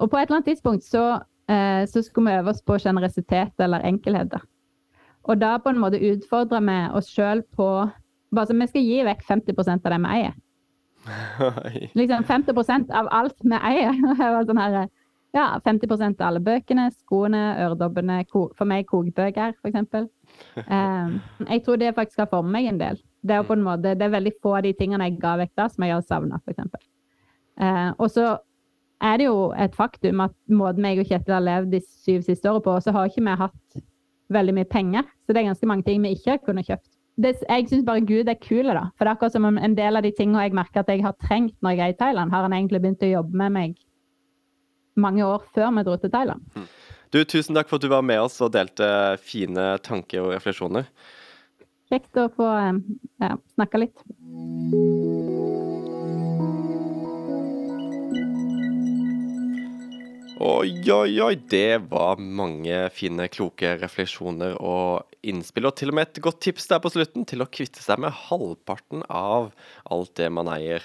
Og 0.00 0.10
på 0.10 0.18
et 0.18 0.28
eller 0.28 0.40
annet 0.40 0.50
tidspunkt 0.52 0.84
så, 0.84 1.20
eh, 1.48 1.84
så 1.88 2.02
skulle 2.02 2.30
vi 2.30 2.38
øve 2.40 2.52
oss 2.52 2.62
på 2.62 2.78
sjenerøsitet 2.80 3.60
eller 3.60 3.84
enkelhet. 3.84 4.30
da. 4.32 4.40
Og 5.24 5.40
da 5.40 5.56
på 5.58 5.72
en 5.72 5.80
måte 5.82 6.00
utfordre 6.00 6.60
vi 6.62 6.80
oss 6.96 7.08
sjøl 7.10 7.42
på 7.56 7.90
bare 8.34 8.46
så 8.46 8.58
Vi 8.58 8.66
skal 8.66 8.82
gi 8.82 9.02
vekk 9.06 9.22
50% 9.24 9.86
av 9.86 9.92
det 9.94 10.00
vi 10.02 10.12
eier. 10.16 10.34
Liksom 11.98 12.24
50% 12.24 12.90
av 12.90 13.08
alt 13.14 13.36
vi 13.42 13.56
eier. 13.56 13.94
Sånn 14.48 14.60
her, 14.60 14.88
ja, 15.36 15.46
50% 15.64 16.20
av 16.20 16.30
alle 16.30 16.40
bøkene, 16.40 16.88
skoene, 16.94 17.42
øredobbene, 17.62 18.22
for 18.32 18.64
meg 18.68 18.88
kokebøker, 18.90 19.54
f.eks. 19.62 20.08
Um, 20.66 21.20
jeg 21.52 21.62
tror 21.64 21.80
det 21.80 21.94
faktisk 21.96 22.24
har 22.24 22.32
formet 22.32 22.56
meg 22.56 22.70
en 22.72 22.82
del. 22.82 23.02
Det 23.26 23.34
er, 23.34 23.46
på 23.46 23.56
en 23.56 23.64
måte, 23.64 23.94
det 23.98 24.04
er 24.06 24.12
veldig 24.12 24.34
få 24.42 24.58
av 24.58 24.66
de 24.66 24.74
tingene 24.76 25.08
jeg 25.08 25.16
ga 25.22 25.36
vekk 25.40 25.54
da, 25.58 25.68
som 25.72 25.86
jeg 25.86 25.94
har 25.94 26.04
savna, 26.06 26.40
f.eks. 26.44 26.86
Eh, 27.56 27.90
og 27.96 28.10
så 28.12 28.36
er 29.04 29.20
det 29.20 29.28
jo 29.28 29.50
et 29.58 29.74
faktum 29.76 30.22
at 30.24 30.34
måten 30.48 30.86
jeg 30.86 31.00
og 31.02 31.08
Kjetil 31.10 31.36
har 31.36 31.44
levd 31.44 31.72
de 31.74 31.80
syv 31.84 32.22
siste 32.26 32.50
årene 32.50 32.64
på, 32.64 32.76
så 32.84 32.94
har 32.94 33.10
ikke 33.10 33.24
vi 33.24 33.38
hatt 33.42 33.80
veldig 34.32 34.54
mye 34.56 34.68
penger. 34.68 35.08
Så 35.24 35.34
det 35.34 35.42
er 35.42 35.48
ganske 35.50 35.70
mange 35.70 35.86
ting 35.86 36.04
vi 36.04 36.14
ikke 36.16 36.38
kunne 36.46 36.64
kjøpt. 36.66 36.88
Det, 37.16 37.32
jeg 37.48 37.68
syns 37.70 37.84
bare 37.86 38.04
Gud 38.04 38.28
er 38.28 38.36
kul, 38.36 38.68
da. 38.68 38.90
For 38.96 39.06
det 39.06 39.10
er 39.10 39.16
akkurat 39.16 39.36
som 39.36 39.48
om 39.48 39.58
en 39.58 39.76
del 39.76 39.96
av 39.96 40.04
de 40.04 40.12
tingene 40.12 40.42
jeg 40.44 40.56
merker 40.56 40.82
at 40.82 40.90
jeg 40.92 41.04
har 41.04 41.16
trengt 41.22 41.56
når 41.64 41.76
jeg 41.76 41.84
er 41.84 41.94
i 41.94 42.00
Thailand, 42.02 42.32
har 42.32 42.44
han 42.44 42.56
egentlig 42.56 42.82
begynt 42.84 43.06
å 43.06 43.12
jobbe 43.14 43.40
med 43.40 43.54
meg 43.56 43.76
mange 45.00 45.24
år 45.24 45.44
før 45.54 45.72
vi 45.76 45.84
dro 45.86 45.96
til 46.00 46.12
Thailand. 46.12 46.44
Du, 47.12 47.22
tusen 47.24 47.56
takk 47.56 47.68
for 47.70 47.78
at 47.78 47.84
du 47.84 47.92
var 47.92 48.04
med 48.04 48.20
oss 48.20 48.36
og 48.44 48.52
delte 48.56 48.88
fine 49.22 49.76
tanker 49.84 50.24
og 50.24 50.34
refleksjoner. 50.34 50.88
Kjekt 51.86 52.18
å 52.18 52.26
få 52.34 52.46
eh, 52.58 52.78
ja, 53.22 53.36
snakke 53.54 53.78
litt. 53.84 54.00
Oi, 60.36 60.72
oi, 60.92 61.12
oi, 61.22 61.34
det 61.48 61.78
var 61.88 62.18
mange 62.20 62.80
fine, 62.92 63.28
kloke 63.32 63.70
refleksjoner 63.80 64.58
og 64.58 65.14
innspill. 65.26 65.68
Og 65.70 65.76
til 65.78 65.92
og 65.92 65.96
med 65.96 66.08
et 66.08 66.20
godt 66.26 66.42
tips 66.44 66.66
der 66.72 66.82
på 66.82 66.90
slutten 66.92 67.24
til 67.28 67.44
å 67.44 67.48
kvitte 67.48 67.80
seg 67.82 68.02
med 68.02 68.14
halvparten 68.26 69.06
av 69.06 69.52
alt 69.94 70.12
det 70.18 70.28
man 70.34 70.50
eier. 70.52 70.84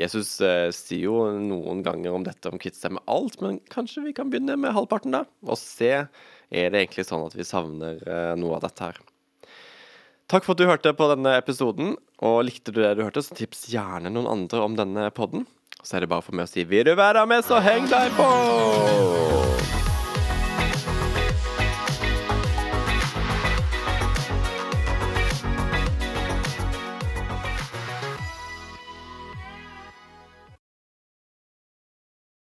Jesus 0.00 0.34
eh, 0.44 0.68
sier 0.76 1.08
jo 1.08 1.24
noen 1.40 1.80
ganger 1.84 2.12
om 2.12 2.28
dette 2.28 2.52
om 2.52 2.60
å 2.60 2.62
kvitte 2.62 2.80
seg 2.80 2.94
med 2.98 3.04
alt, 3.10 3.40
men 3.44 3.58
kanskje 3.72 4.04
vi 4.06 4.14
kan 4.16 4.28
begynne 4.32 4.58
med 4.60 4.76
halvparten, 4.76 5.16
da? 5.16 5.24
Og 5.48 5.56
se 5.60 5.92
er 5.96 6.70
det 6.72 6.84
egentlig 6.84 7.08
sånn 7.08 7.26
at 7.26 7.36
vi 7.36 7.48
savner 7.48 8.04
eh, 8.04 8.34
noe 8.40 8.60
av 8.60 8.68
dette 8.68 8.90
her. 8.90 9.02
Takk 10.30 10.46
for 10.46 10.54
at 10.54 10.62
du 10.62 10.68
hørte 10.68 10.94
på 10.96 11.08
denne 11.12 11.34
episoden. 11.40 11.96
Og 12.22 12.44
likte 12.46 12.74
du 12.74 12.82
det 12.82 12.94
du 12.98 13.04
hørte, 13.06 13.24
så 13.24 13.34
tips 13.36 13.66
gjerne 13.72 14.12
noen 14.12 14.30
andre 14.30 14.62
om 14.62 14.78
denne 14.78 15.08
podden. 15.14 15.46
Så 15.82 15.98
er 15.98 16.04
det 16.04 16.12
bare 16.12 16.22
for 16.22 16.36
meg 16.38 16.46
å 16.46 16.52
si 16.52 16.66
vil 16.68 16.86
du 16.86 16.94
være 16.98 17.26
med, 17.26 17.42
så 17.46 17.58
heng 17.64 17.90
deg 17.90 18.14
på! 18.18 19.61